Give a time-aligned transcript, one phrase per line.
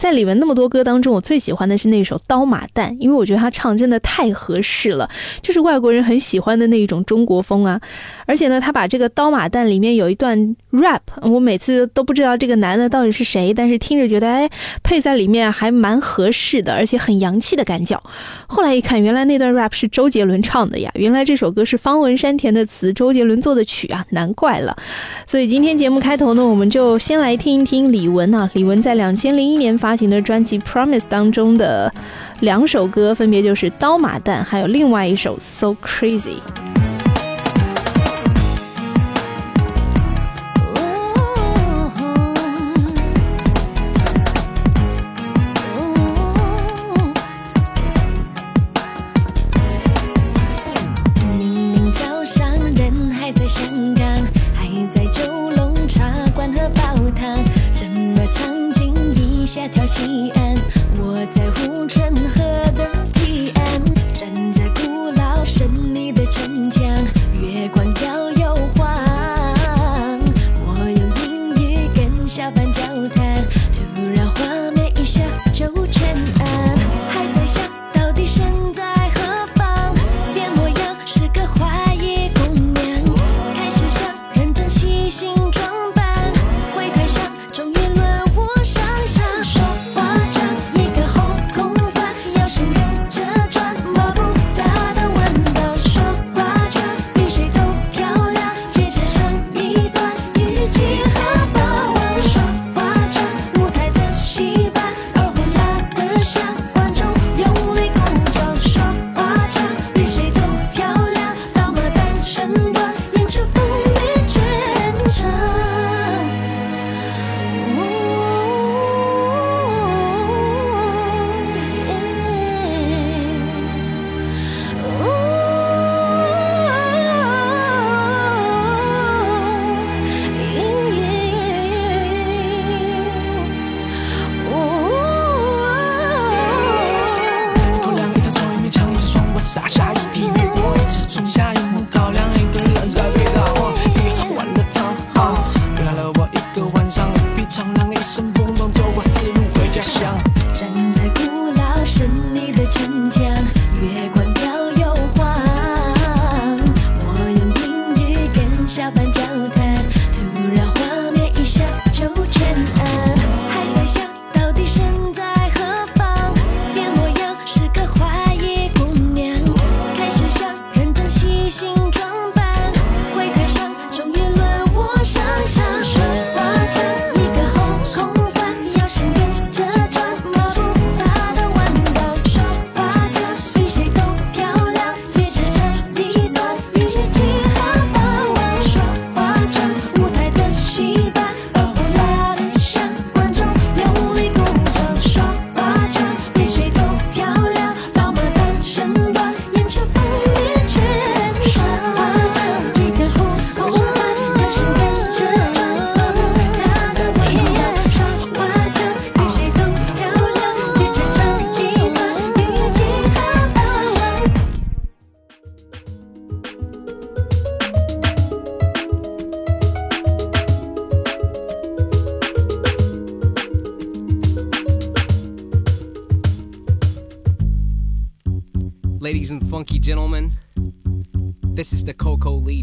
[0.00, 5.06] 在李玟那么多歌当中，我最喜欢的是那首《刀马旦》，因为我觉得他唱真的太合适了，
[5.42, 7.78] 就是外国人很喜欢的那一种中国风啊。
[8.24, 14.48] 而且呢，他把这个《刀马旦》里面有一段 rap，我每次都不知道这个男的到底是谁，但是听着觉得哎，
[14.82, 18.00] 配在里面还蛮合适的，而且很洋气的感觉。
[18.46, 24.74] 后来一看，原来那段 rap 是周杰伦唱的呀，原来这首歌是方文山填的词，周杰伦做的曲啊，难怪了。
[25.26, 29.89] 所以今天节目开头呢，我们就先来听一听李玟啊，李玟在两千零一年发。
[29.90, 31.92] 发行的专辑《Promise》当中的
[32.42, 36.36] 两首歌，分别就是《刀马旦》，还有另外一首《So Crazy》。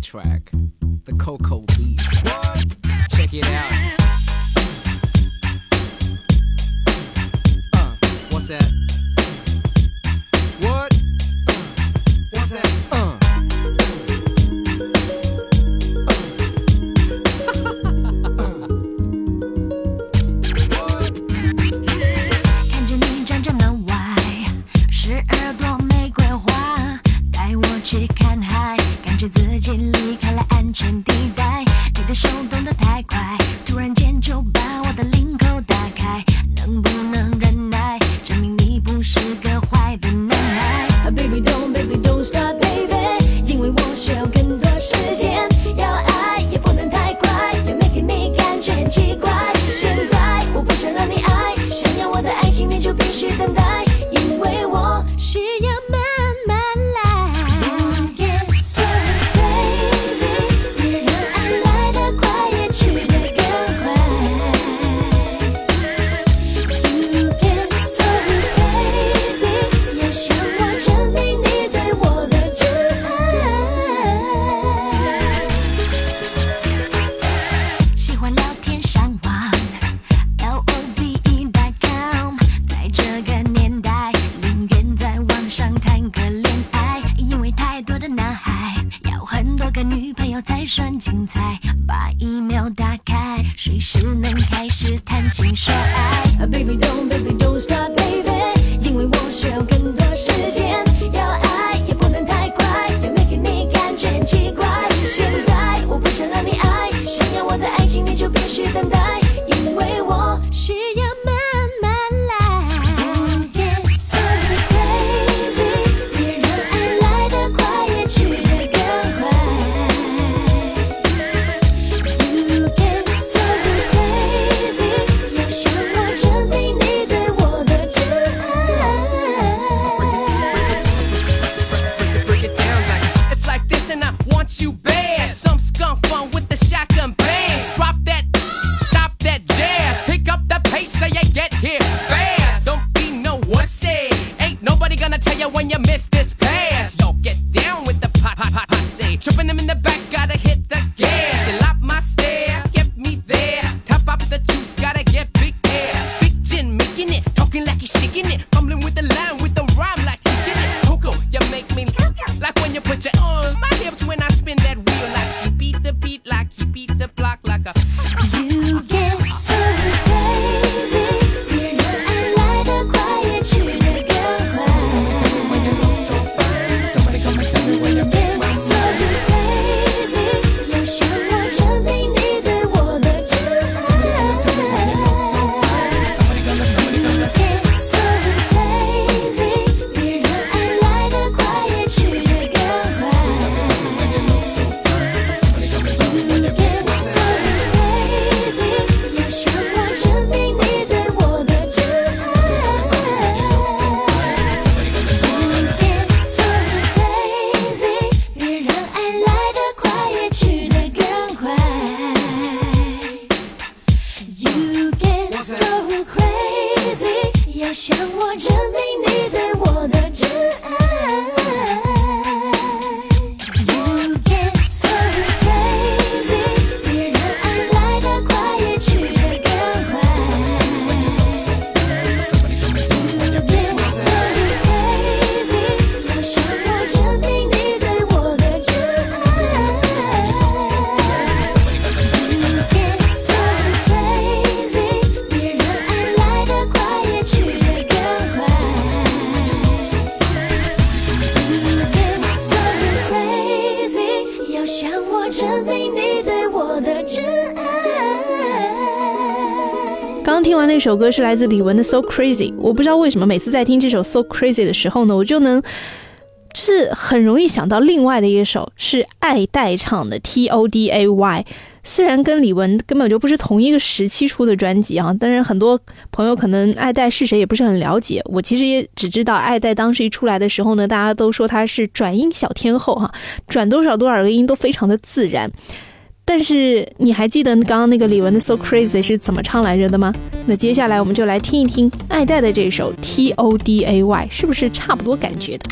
[0.07, 0.51] Track.
[260.88, 262.50] 这首歌是来自李玟的《So Crazy》。
[262.58, 265.62] 我不知道为什么每次在听这首《So Crazy》的时候呢，我就能
[266.53, 271.10] 就是很容易想到另外的一首是爱戴唱的《TODAY》，
[271.84, 275.77] 虽然跟李玟根本就不是同一个时期出的专辑啊，但是很多
[276.10, 278.22] 朋友可能爱戴是谁也不是很了解。
[278.24, 283.13] 我其实也只知道爱戴当时一出来的时候呢，大家都说他是转音小天后，哈，
[283.50, 285.51] 转多少多少个音都非常的自然。
[286.29, 290.13] 但是你还记得刚刚那个李玟的 so crazy 是怎么唱来着的吗？
[290.46, 295.69] 那接下来我们就来听一听爱戴的这首 today 是不是差不多感觉的？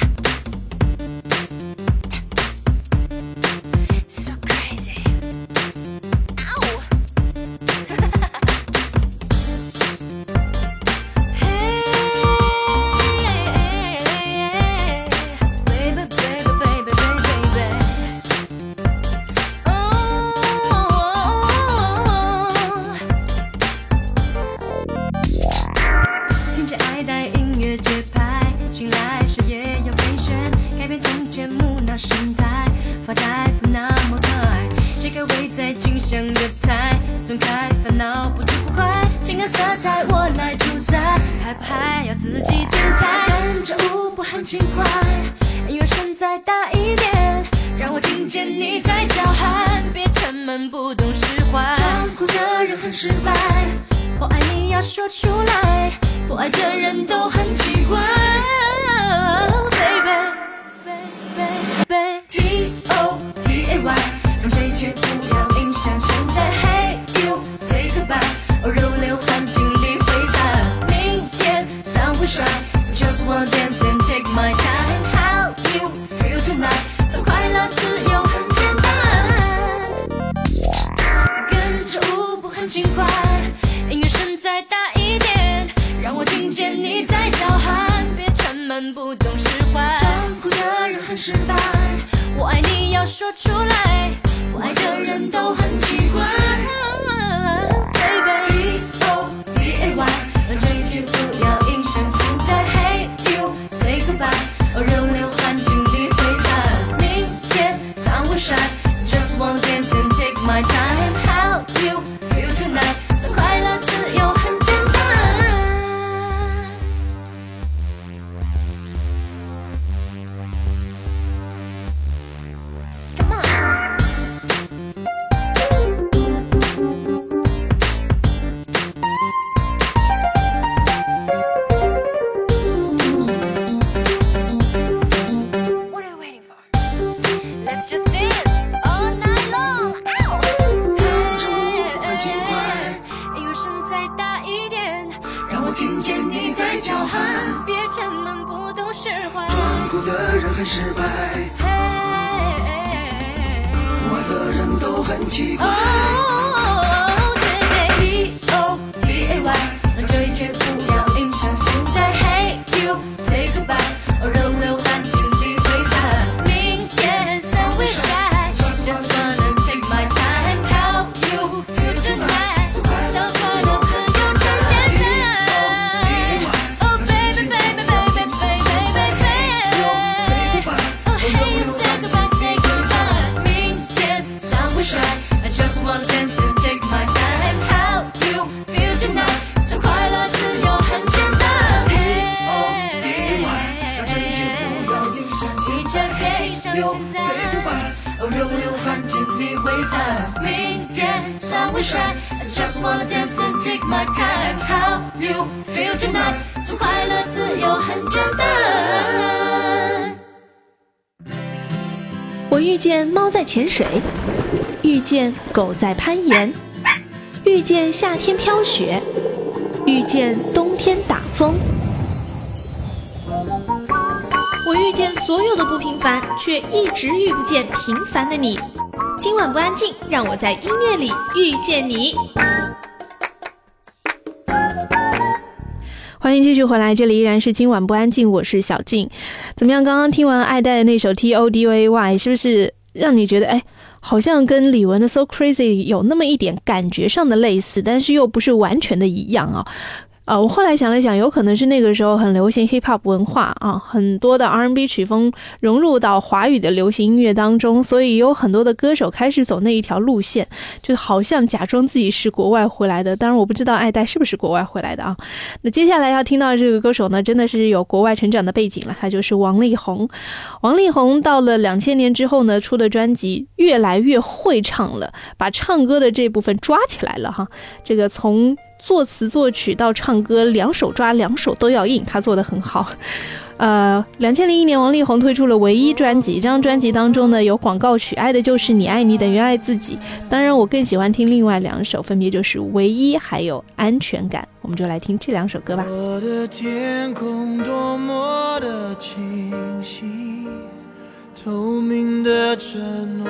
[215.56, 216.54] 狗在攀岩，
[217.46, 219.02] 遇见夏天飘雪，
[219.86, 221.54] 遇见冬天打风。
[224.68, 228.60] 我遇见所有的不平凡，却一直遇不见平凡的你。
[229.18, 232.16] 今晚不安静，让我在音乐里遇见你。
[236.20, 239.10] 欢迎继续回来，这里依然是今晚不安静，我是小静。
[239.56, 239.82] 怎么样？
[239.82, 243.64] 刚刚听完爱戴的那首 T O D A Y 是不是让你觉得哎，
[244.08, 249.66] 好像跟李玟的 So Crazy 有那么一点感觉上的类似，但是又不是完全的一样啊？
[250.26, 260.48] 呃，我后来想了想，有可能是那个时候很流行 hip hop 文化啊，很多的 R&B 曲风融入到华语的流行音乐当中，所以有很多的歌手开始走那一条路线，
[260.82, 263.16] 就好像假装自己是国外回来的。
[263.16, 265.16] 当然，我不知道爱戴是不是国外回来的啊。
[265.62, 270.10] 那接下来要听到这个歌手呢，真的是有国外成长的背景了，他就是王力宏。
[270.62, 277.48] 王力宏到了两千年之后呢，出的专辑越来越会唱了，把唱歌的这部分抓起来了哈。
[277.84, 282.88] 这个从作词作曲到唱歌，两手抓，两手都要硬，他做的很好。
[283.58, 289.96] 呃，两千零一年，王力宏推出了唯一专辑，这张专辑当中呢有广告曲《爱的就是你，爱你等于爱自己》。
[290.30, 294.44] 当然，我更喜欢听另外两首，分别就是《唯一》还有《安全感》。
[294.62, 295.84] 我们就来听这两首歌吧。
[295.90, 299.52] 我的天空多么的清
[299.82, 300.06] 晰，
[301.44, 303.28] 透明的承诺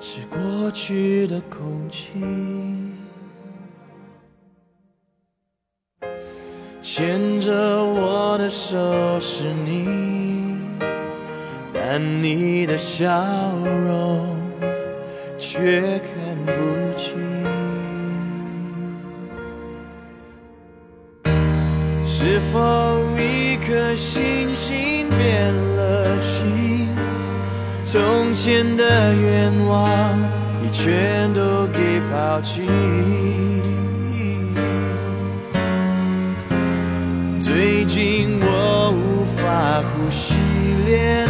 [0.00, 2.10] 是过去的空气。
[6.94, 7.50] 牵着
[7.82, 8.76] 我的手
[9.18, 10.58] 是你，
[11.72, 13.08] 但你的笑
[13.64, 14.36] 容
[15.38, 16.52] 却看不
[16.94, 17.18] 清。
[22.04, 22.60] 是否
[23.16, 26.90] 一颗星星变了心？
[27.82, 30.18] 从前的愿望
[30.62, 32.68] 已全都给抛弃。
[37.54, 40.36] 最近我无法呼吸，
[40.86, 41.28] 连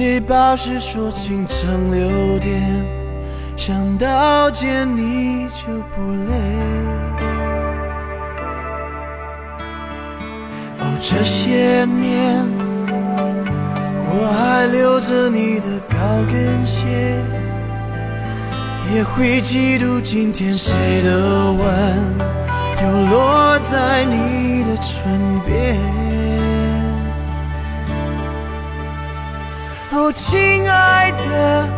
[0.00, 2.58] DJ 报时说清晨六点，
[3.54, 6.32] 想到见你就不累。
[10.78, 12.48] 哦，这些年
[14.06, 17.14] 我还留着你的高跟鞋。
[18.94, 21.60] 也会嫉妒今天谁的吻
[22.82, 25.99] 又落在你的唇边。
[29.92, 31.68] 哦，亲爱的，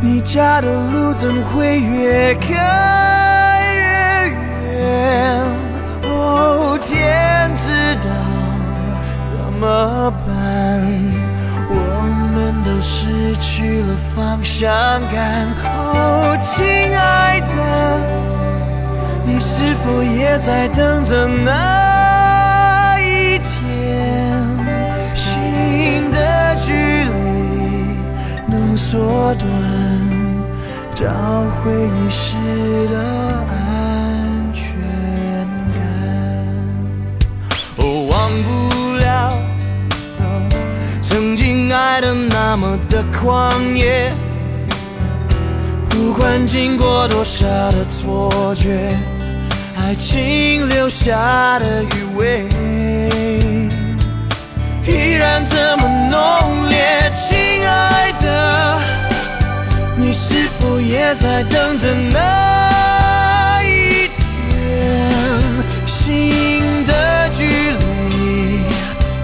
[0.00, 3.82] 你家的路怎会越开越
[4.78, 5.44] 远？
[6.04, 8.10] 哦，天知道
[9.20, 10.24] 怎么办？
[11.68, 11.74] 我
[12.32, 14.72] 们都失去了方向
[15.12, 15.48] 感。
[15.64, 17.56] 哦，亲爱的，
[19.24, 21.83] 你是否也在等着那
[28.84, 29.48] 缩短，
[30.94, 31.06] 找
[31.56, 32.36] 回遗失
[32.88, 32.98] 的
[33.48, 34.62] 安全
[35.72, 35.76] 感。
[37.78, 39.02] 哦，忘不了。
[41.00, 44.12] 曾经爱的那么的狂野，
[45.88, 48.94] 不管经过多少的错觉，
[49.78, 52.46] 爱情留下的余味
[54.86, 56.84] 依然这么浓烈。
[57.64, 58.78] 亲爱的，
[59.96, 65.10] 你是否也在等着那一天？
[65.86, 68.60] 心的距离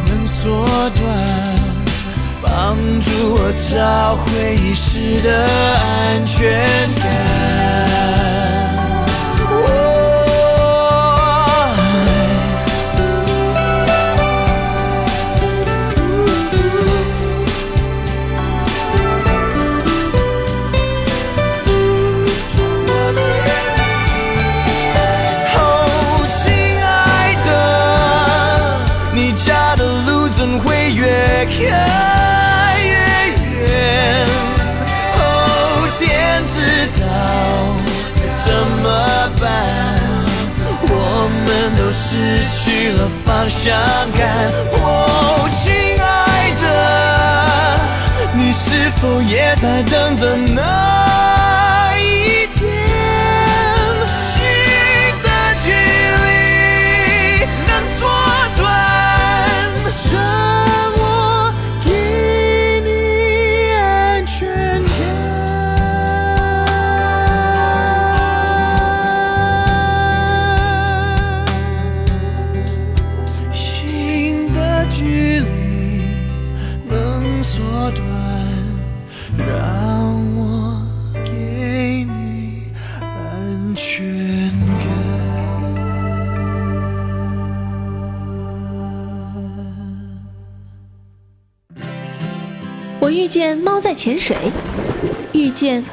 [0.07, 0.65] 能缩
[0.99, 1.05] 短。
[2.41, 7.90] 帮助我找回遗失的安全感。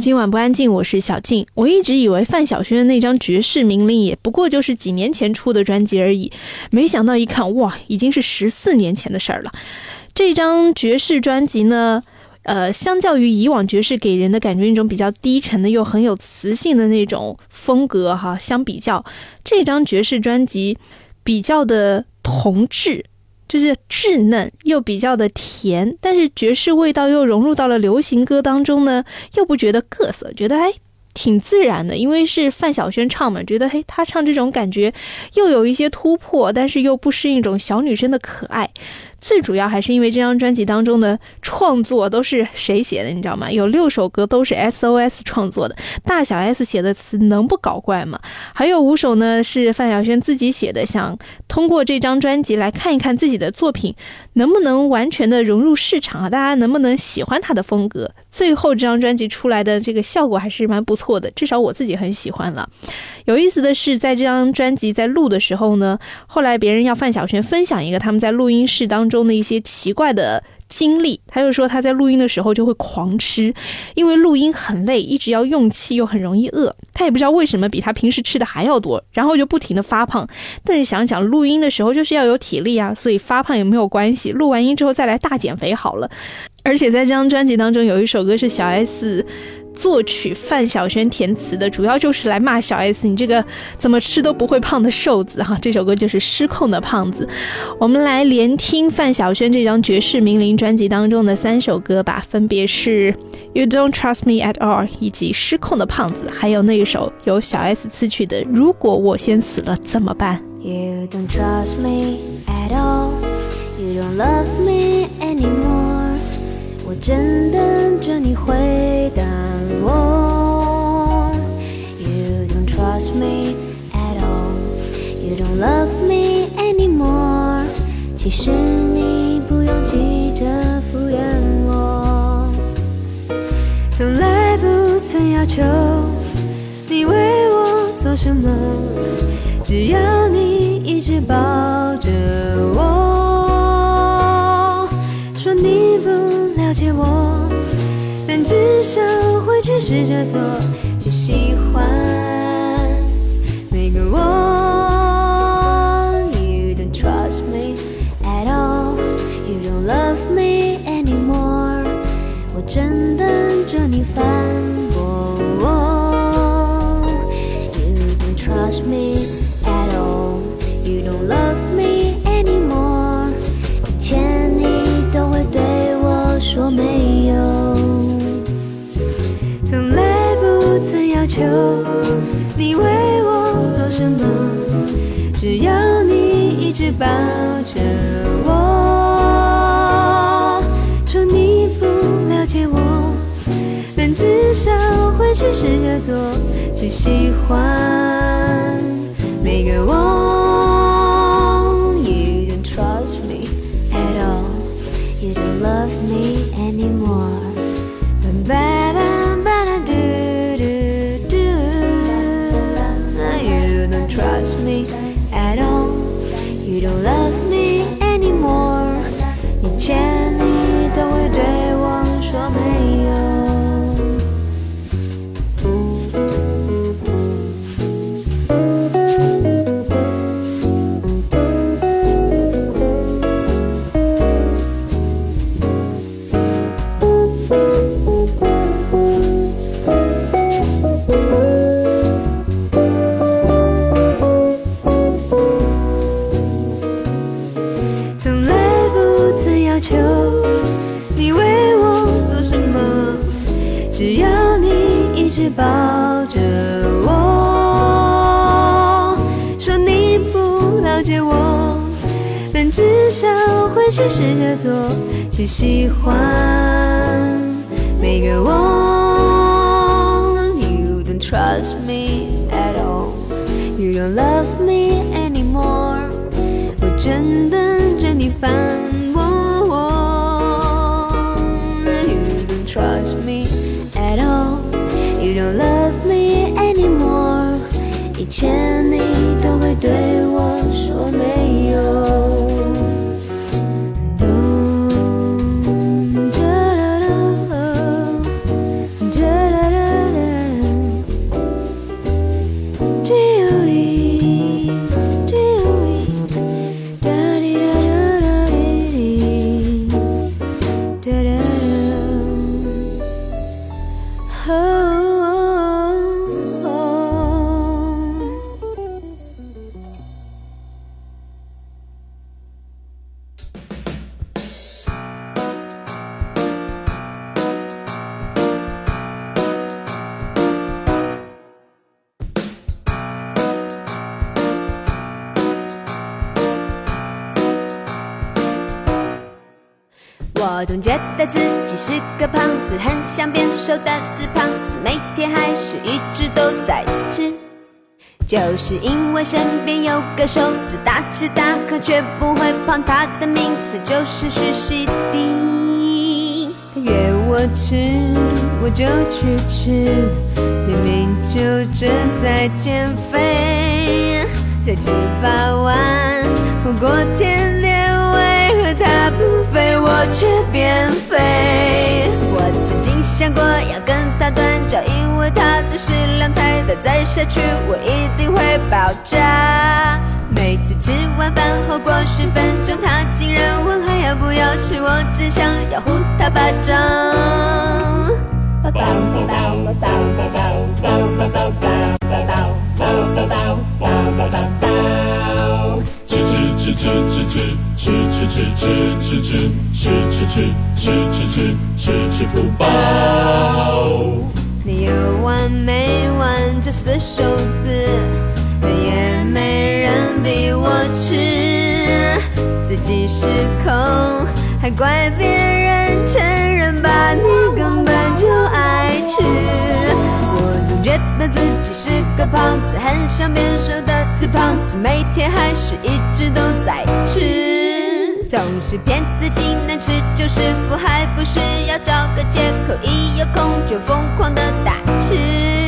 [0.00, 1.46] 今晚不安静，我是小静。
[1.54, 6.32] 我一直以为范晓萱的那张《绝世名伶》也不过就是几年前出的专辑而已，
[6.70, 9.52] 没想到一看，哇，已经是十四年前的事儿了。
[10.14, 12.02] 这张爵士专辑呢，
[12.44, 19.04] 呃，相较于以往爵士给人的感觉那种比较低沉的又很有磁性的那种风格哈，相比较
[19.44, 20.78] 这张爵士专辑
[21.22, 23.04] 比较的童稚，
[23.50, 30.72] 就是稚嫩又比较的甜，但是爵士味道又融入到了流行歌当中呢，又不觉得各色，觉得哎
[31.12, 34.94] 挺自然的，因为是范晓萱唱嘛，觉得嘿她唱这种感觉
[35.34, 38.70] 又有一些突破，但是又不失一种小女生的可爱。
[39.20, 43.50] 最主要还是因为这张专辑当中的创作都是谁写的，你知道吗？
[43.50, 48.18] 有六首歌都是 SOS 创作的，大小 S 写的词能不搞怪吗？
[48.54, 53.94] 还有五首呢是范晓萱自己写的，想通过这张专辑来看一看自己的作品
[54.34, 58.10] 能不能完全的融入市场啊，大家能不能喜欢她的风格？
[58.30, 62.68] 最后这张专辑出来的这个效果还是蛮不错的，至少我自己很喜欢了。
[63.24, 73.52] 有意思的是，在这张专辑在录的时候呢，后来别人要范晓萱分享一个他们在录音室当中的一些奇怪的经历，他就说他在录音的时候就会狂吃，
[73.94, 76.74] 因为录音很累，一直要用气，又很容易饿。
[76.94, 80.26] 他也不知道为什么比他平时吃的还要多，然后就不停的发胖。
[80.64, 86.08] 但是想想录音的时候就是要有体力啊，所以发胖也没有关系，录完音之后再来大减肥好了。
[86.62, 89.24] 而且在这张专辑当中，有一首歌是小 S
[89.72, 93.42] 作曲、范晓萱填词的，主要就是来骂小 S，你这个
[93.78, 95.56] 怎么吃都不会胖的瘦子哈。
[95.62, 97.24] 这首歌就是《失控的胖子》。
[97.78, 103.12] 我们来连听范晓萱这张绝世名伶专辑当中的三首歌吧，分别是
[103.54, 110.36] 《You Don't Trust Me at All》以及《失控的胖子》，还有那一首由小 S 词曲的《如果我先死了怎么办》。
[110.62, 113.12] You don't trust me at all.
[113.78, 115.89] You don't love me anymore.
[116.90, 119.22] 我正等着你回答
[119.84, 121.30] 我。
[122.00, 123.54] You don't trust me
[123.92, 124.50] at all.
[125.22, 127.62] You don't love me anymore.
[128.16, 130.44] 其实你不用急着
[130.90, 131.20] 敷衍
[131.64, 132.52] 我，
[133.92, 135.62] 从来不曾要求
[136.88, 138.50] 你为我做什么。
[139.62, 141.36] 只要你一直抱
[142.00, 142.10] 着
[142.74, 142.99] 我，
[147.00, 147.50] 我，
[148.26, 149.00] 但至少
[149.46, 150.38] 会去试着做，
[151.00, 151.84] 去喜欢
[153.70, 154.18] 每个我。
[156.34, 157.74] You don't trust me
[158.22, 158.96] at all,
[159.48, 161.84] you don't love me anymore，
[162.54, 163.26] 我正等
[163.66, 164.22] 着你发
[195.32, 196.14] 去试着做，
[196.74, 198.82] 去喜欢
[199.42, 200.19] 每个我。
[261.18, 261.80] 我
[262.52, 263.26] 但至少
[263.74, 264.70] 会去试着做，
[265.30, 266.06] 去喜欢
[267.98, 268.50] 每个我。
[270.58, 273.14] You don't trust me at all,
[273.78, 276.10] you don't love me anymore。
[276.82, 278.50] 我正等着你烦
[279.14, 279.18] 我。
[281.86, 283.46] You don't trust me
[283.94, 284.60] at all,
[285.18, 287.58] you don't love me anymore。
[288.18, 289.00] 以前你
[289.42, 289.90] 都会对
[290.26, 290.59] 我
[343.60, 347.30] 瘦的死胖子，每天还是一直都在吃。
[348.26, 356.48] 就是因为身边有个瘦子，大吃大喝却不会胖，他的名字就是徐熙娣。
[356.72, 356.90] 他约
[357.28, 357.74] 我吃，
[358.62, 359.70] 我就去吃，
[360.66, 361.38] 明明就
[361.78, 364.26] 正在减肥，
[364.64, 366.24] 这吃八碗
[366.64, 367.60] 火锅甜
[368.80, 372.08] 它，不肥，我却变肥？
[372.32, 380.00] 我曾经想过要跟他断交，因为他的食量太大，再下去我一定会爆炸。
[380.34, 386.74] 每次吃完饭后过十分钟，他竟然问还要不要吃，我只想要呼他巴掌。
[396.40, 397.44] 吃吃吃吃
[397.76, 399.34] 吃吃吃吃吃吃
[399.72, 399.84] 吃
[400.24, 400.38] 吃
[400.74, 401.36] 吃吃吃
[401.76, 402.64] 吃吃不饱。
[404.64, 406.30] 你有完没完
[406.62, 407.22] 这死瘦
[407.58, 407.68] 子，
[408.62, 412.18] 也没人比我吃，
[412.66, 413.26] 自己失
[413.64, 414.26] 控
[414.60, 417.22] 还怪别人，承认吧，你
[417.54, 419.22] 根本就爱吃。
[420.82, 435.59] 觉得自己是个胖子，很想变瘦的死胖子，每天还是一直都在吃，总是骗自己能吃就是福，还不是要找个借口，一有空就疯狂的大吃。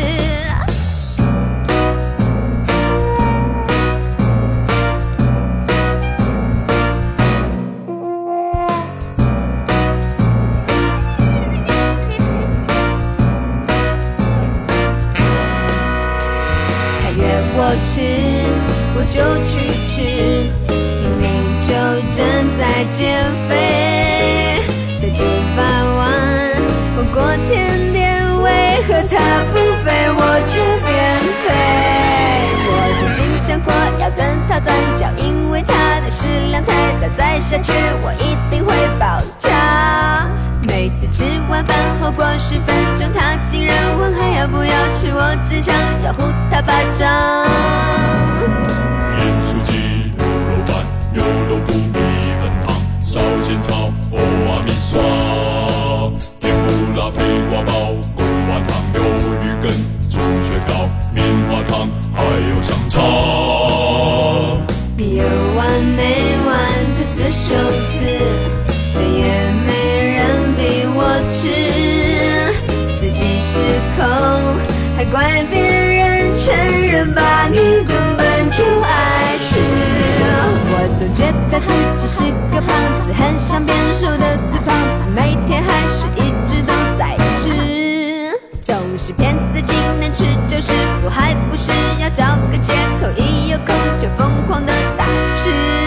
[36.22, 40.28] 食量太大，再下去我一定会爆炸。
[40.62, 47.11] 每次吃完饭后过十分钟，他竟然问还要不要吃，我只想要呼他巴掌。
[49.18, 51.98] 盐酥鸡、牛肉饭、牛豆腐、米
[52.40, 54.16] 粉汤、烧仙草、欧
[54.48, 55.02] 阿米刷、
[56.40, 57.18] 甜不辣飞
[57.50, 57.72] 瓜包、
[58.14, 58.96] 贡丸汤、鱿
[59.42, 59.68] 鱼羹、
[60.08, 63.51] 猪血糕、棉花糖，还有香肠。
[65.02, 65.24] 有
[65.56, 66.56] 完没完
[66.96, 67.98] 这死瘦子，
[68.98, 69.26] 也
[69.66, 70.98] 没人逼我
[71.32, 71.48] 吃，
[73.00, 73.58] 自己失
[73.96, 74.00] 控
[74.96, 76.54] 还怪别人，承
[76.88, 79.56] 认吧，你根本就爱吃。
[80.74, 87.50] 我总觉得自己是个胖子，很想变瘦的死胖子，每天还是一直都在吃。
[88.62, 94.72] 总是骗自己能吃就是福，还不是要找个借口，一有空就疯狂的
[95.42, 95.81] 是。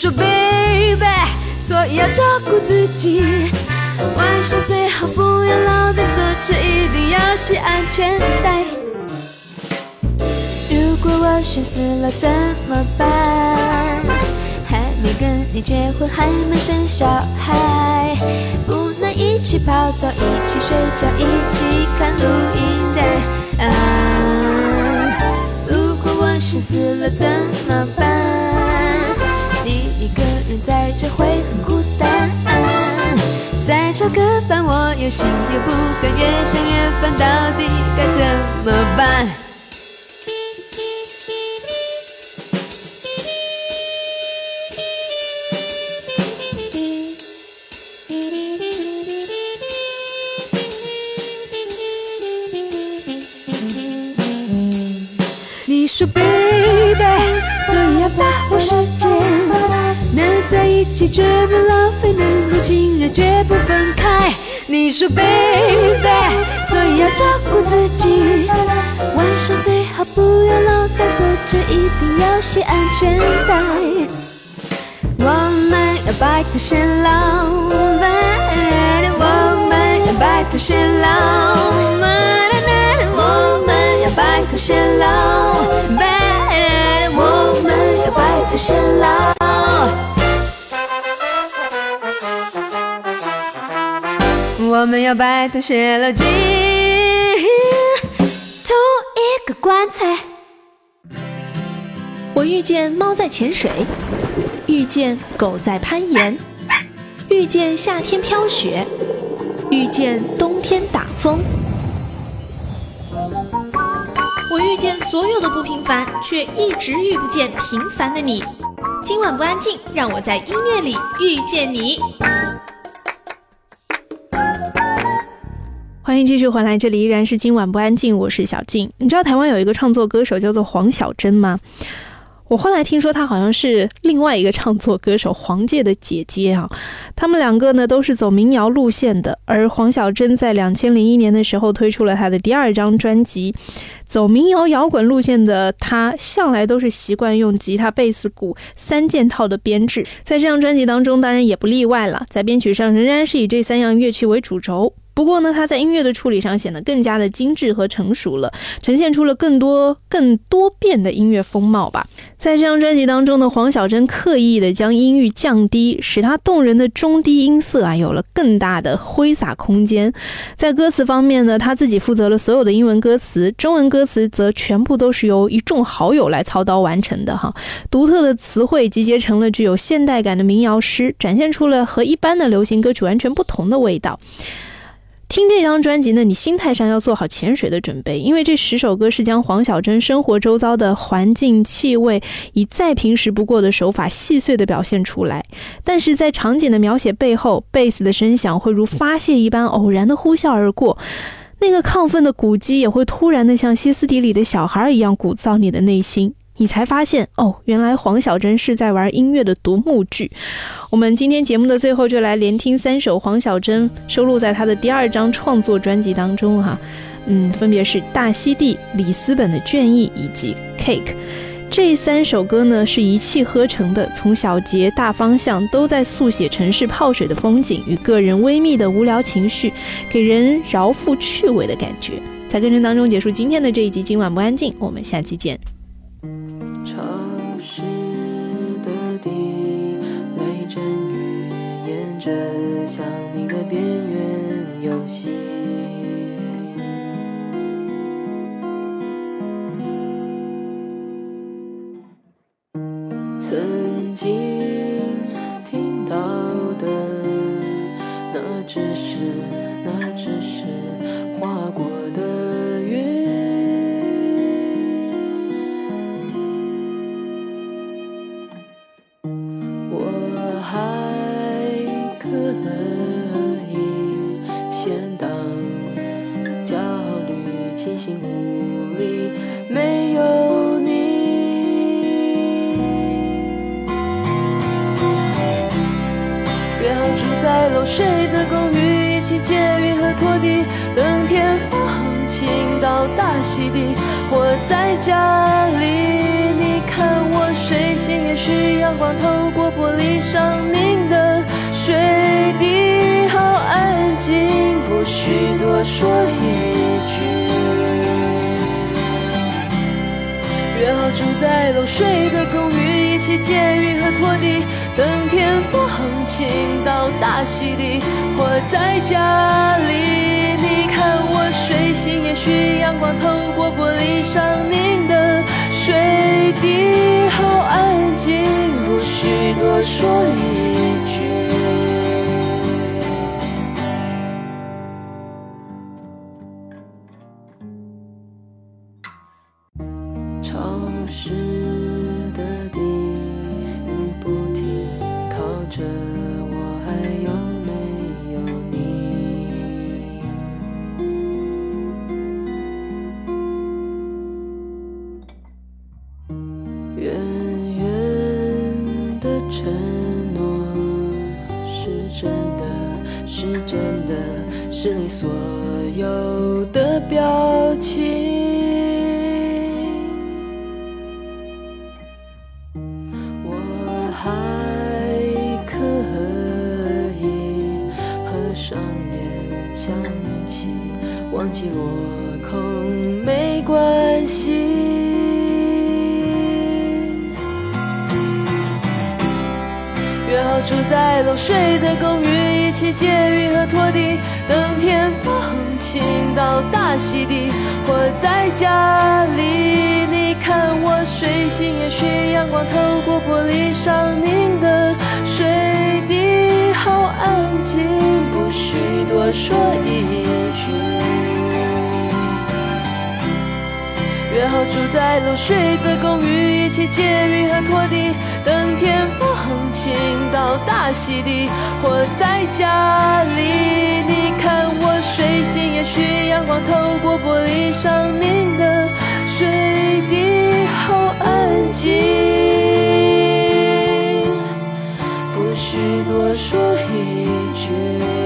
[0.00, 1.04] 说 baby，
[1.58, 3.52] 所以要照顾自己，
[4.16, 8.64] 晚上最好不要老在坐车，一定要系安全带。
[10.70, 12.30] 如果我选死了怎
[12.66, 13.06] 么办？
[14.66, 17.06] 还没跟你结婚，还没生小
[17.38, 18.16] 孩，
[18.66, 22.24] 不能一起泡澡，一起睡觉，一起看录
[22.56, 22.60] 音
[22.96, 23.66] 带。
[23.66, 23.68] 啊，
[25.68, 27.26] 如果我选死了怎
[27.68, 28.49] 么办？
[30.50, 32.28] 人在这会很孤单。
[33.64, 35.70] 再找个伴，我又心又不
[36.02, 37.24] 甘，越想越烦，到
[37.56, 38.18] 底该怎
[38.64, 39.49] 么办？
[61.00, 64.34] 起绝不浪费，能够亲人绝不分开。
[64.66, 65.24] 你说 baby，
[66.66, 68.46] 所以要照顾自己，
[69.16, 73.62] 晚上最好不要老在坐着，一定要系安全带。
[75.20, 75.24] 我
[75.70, 77.08] 们要白头偕老，
[77.70, 77.74] 我
[79.70, 81.08] 们要白头偕老，
[83.16, 83.18] 我
[83.66, 83.72] 们
[84.02, 85.06] 要白头偕老，
[85.64, 86.04] 我们
[94.70, 96.24] 我们要白头偕老，进
[98.64, 98.76] 同
[99.16, 100.16] 一个棺材。
[102.34, 103.68] 我遇见猫在潜水，
[104.68, 106.38] 遇见狗在攀岩，
[107.28, 108.86] 遇见夏天飘雪，
[109.72, 111.40] 遇见冬天打风。
[114.52, 118.44] 我遇见所有的不平凡，却一直遇不见平凡的你。
[119.02, 121.98] 今晚不安静，让我在音乐里遇见你。
[126.10, 128.90] 欢迎继续回来，这里依然是今晚不安静，我是小静。
[128.98, 131.60] 你知道台湾有一个创作歌手叫做黄小珍吗？
[132.48, 136.68] 我后来听说她好像是另外一个创作歌手黄玠的姐姐啊，
[137.14, 143.54] 他们两个呢都是走民谣路线的，而黄小珍在两千零一年的时候推出了她的第二张专辑。
[144.04, 154.92] 走民谣摇滚路线的她，向来都是习惯用吉他、贝斯、鼓三件套的编制，在这张专辑当中当然也不例外了，在编曲上仍然是以这三样乐器为主轴。
[155.20, 158.50] 不过呢，他在音乐的处理上显得更加的精致和成熟了，
[158.80, 162.06] 呈现出了更多、更多变的音乐风貌吧。
[162.38, 170.10] 在这张专辑当中呢，黄小珍刻意的将音域降低，使它动人的中低音色啊有了更大的挥洒空间。
[170.56, 177.54] 在歌词方面呢，他自己负责了所有的英文歌词，中文歌词则全部都是由一众好友来操刀完成的哈。
[177.90, 184.18] 独特的词汇集结成了具有现代感的民谣诗，展现出了和一般的流行歌曲完全不同的味道。
[185.30, 192.20] 听这张专辑呢，你心态上要做好潜水的准备，因为这十首歌是将黄小珍生活周遭的环境气味
[192.54, 195.44] 以再平时不过的手法细碎的表现出来。
[195.84, 200.98] 但是在场景的描写背后，贝斯的声响会如发泄一般偶然的呼啸而过，
[201.60, 206.34] 那个亢奋的鼓机也会突然的像歇斯底里的小孩一样鼓噪你的内心。
[206.60, 210.30] 你才发现哦，原来黄小珍是在玩音乐的独幕剧。
[210.90, 216.78] 我们今天节目的最后就来连听三首黄小珍收录在她的第二张创作专辑当中哈，
[217.24, 221.02] 嗯，分别是《大溪地》、里斯本的倦意以及《Cake》。
[221.70, 229.72] 这三首歌呢是一气呵成的，从小节大方向都在速写城市泡水的风景与个人微密的无聊情绪，
[230.10, 232.20] 给人饶富趣味的感觉。
[232.50, 235.58] 在歌声当中结束今天的这一集，今晚不安静，我们下期见。
[236.90, 236.96] 潮
[237.62, 237.82] 湿
[238.82, 238.90] 的
[239.22, 239.30] 地，
[240.36, 241.48] 雷阵雨
[241.86, 242.28] 沿着
[242.84, 245.30] 想你的边缘游戏。
[253.38, 254.49] 曾经
[287.42, 290.64] 在漏水的公寓，一起借运和拖地，
[290.94, 291.78] 等天放
[292.28, 292.46] 晴
[292.82, 293.94] 到大溪地，
[294.30, 295.86] 或在家里。
[296.58, 301.94] 你看我睡醒，也许阳光透过玻璃上凝的水
[302.58, 307.24] 滴，好安静，不需多说一句。
[310.80, 314.64] 约好住在漏水的公寓，一起借运和拖地，
[315.00, 315.88] 等天放
[316.26, 318.02] 晴到大溪地，
[318.36, 320.58] 或在家里。
[320.60, 325.42] 你看我睡醒，也许阳光透过玻璃上凝的
[325.72, 328.44] 水滴，好安静，
[328.84, 330.79] 不需多说一
[381.40, 381.82] 忘记落
[382.50, 382.60] 空
[383.24, 384.50] 没关系。
[390.28, 395.32] 约好住在漏水的公寓，一起借雨和拖地，等天放
[395.78, 396.02] 晴
[396.36, 397.50] 到大溪地，
[397.86, 400.04] 或在家里。
[400.10, 405.46] 你看我睡醒，也许阳光透过玻璃上凝的水
[406.06, 407.80] 滴，好安静，
[408.30, 408.74] 不需
[409.08, 410.22] 多说一
[410.54, 410.99] 句。
[414.40, 419.28] 约好住在漏水的公寓，一起借雨和拖地，等天放
[419.70, 419.92] 晴
[420.32, 421.46] 到大溪地，
[421.82, 423.42] 或在家里。
[424.08, 428.88] 你看我睡醒，也许阳光透过玻璃上凝的
[429.28, 429.46] 水
[430.08, 431.92] 滴，好安静，
[435.34, 435.76] 不需
[436.08, 438.19] 多说一句。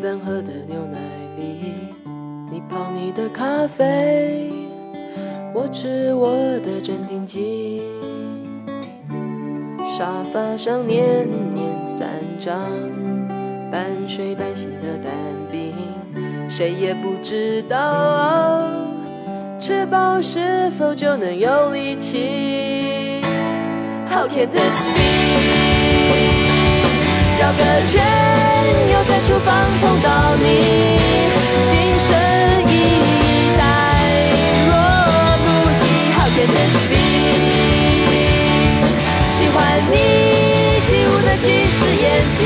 [0.00, 0.98] 里斯本喝的牛奶
[1.36, 1.74] 里，
[2.50, 4.50] 你泡你的咖啡，
[5.54, 7.82] 我吃我的镇定剂。
[9.98, 12.58] 沙发上年年三张
[13.70, 15.12] 半睡半醒的蛋
[15.52, 15.74] 饼，
[16.48, 18.66] 谁也不知道
[19.60, 23.20] 吃饱是否就能有力气。
[24.08, 25.69] How can this be？
[27.40, 28.04] 绕个圈，
[28.92, 29.48] 又在厨房
[29.80, 30.44] 碰到你，
[31.70, 32.08] 精神
[32.68, 32.70] 一
[33.56, 33.62] 呆
[34.68, 34.70] 若
[35.42, 35.46] 不
[35.78, 35.82] 及。
[36.12, 36.94] How can this be？
[39.26, 39.56] 喜欢
[39.90, 39.96] 你
[40.84, 42.04] 起雾的近视眼
[42.36, 42.40] 睛，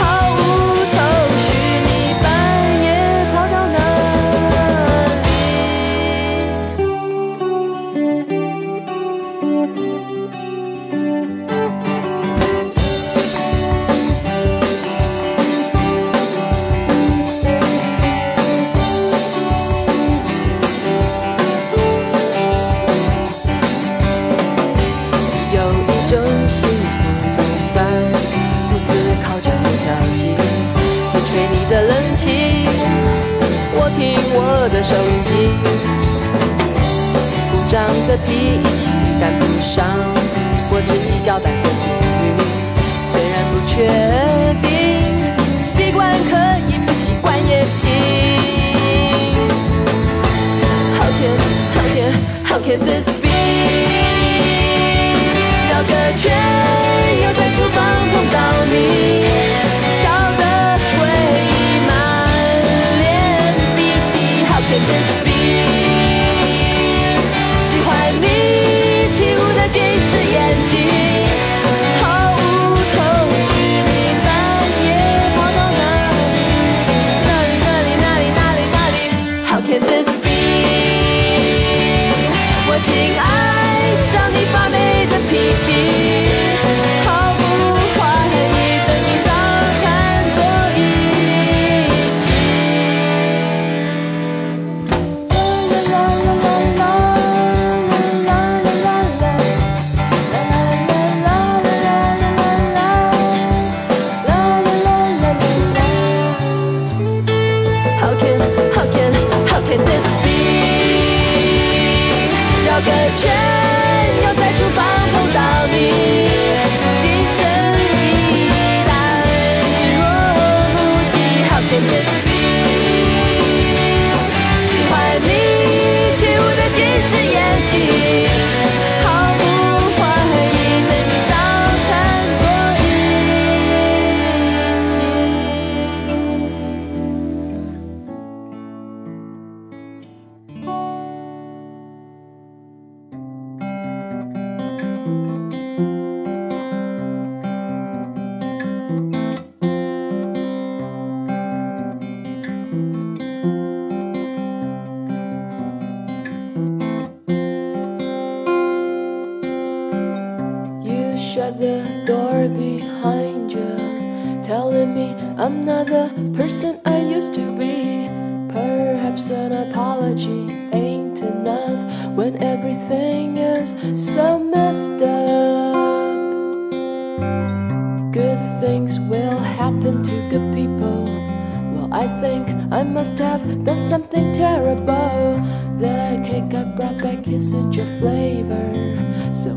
[0.00, 0.02] 毫
[0.34, 0.36] 无
[0.90, 0.98] 头
[1.38, 1.48] 绪，
[1.86, 1.88] 你
[2.20, 2.26] 半
[2.82, 2.86] 夜
[3.32, 3.78] 跑到哪
[5.14, 5.22] 里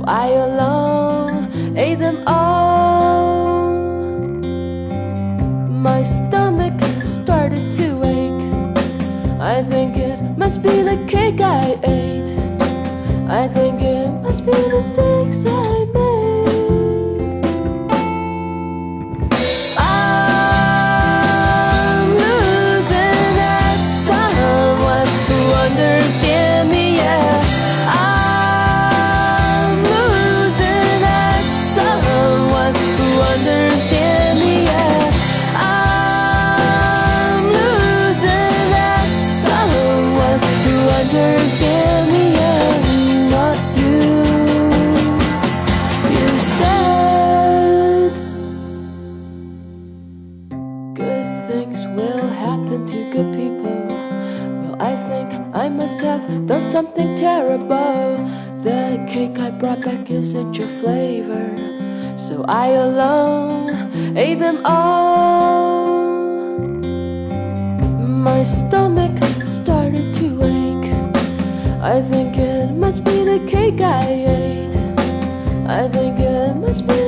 [0.06, 3.72] I alone ate them all.
[5.70, 8.78] My stomach started to ache.
[9.40, 12.30] I think it must be the cake I ate.
[13.30, 15.73] I think it must be mistakes I
[59.64, 61.48] brought back isn't your flavor.
[62.18, 66.18] So I alone ate them all.
[68.26, 70.92] My stomach started to ache.
[71.82, 74.06] I think it must be the cake I
[74.42, 74.76] ate.
[75.66, 77.03] I think it must be.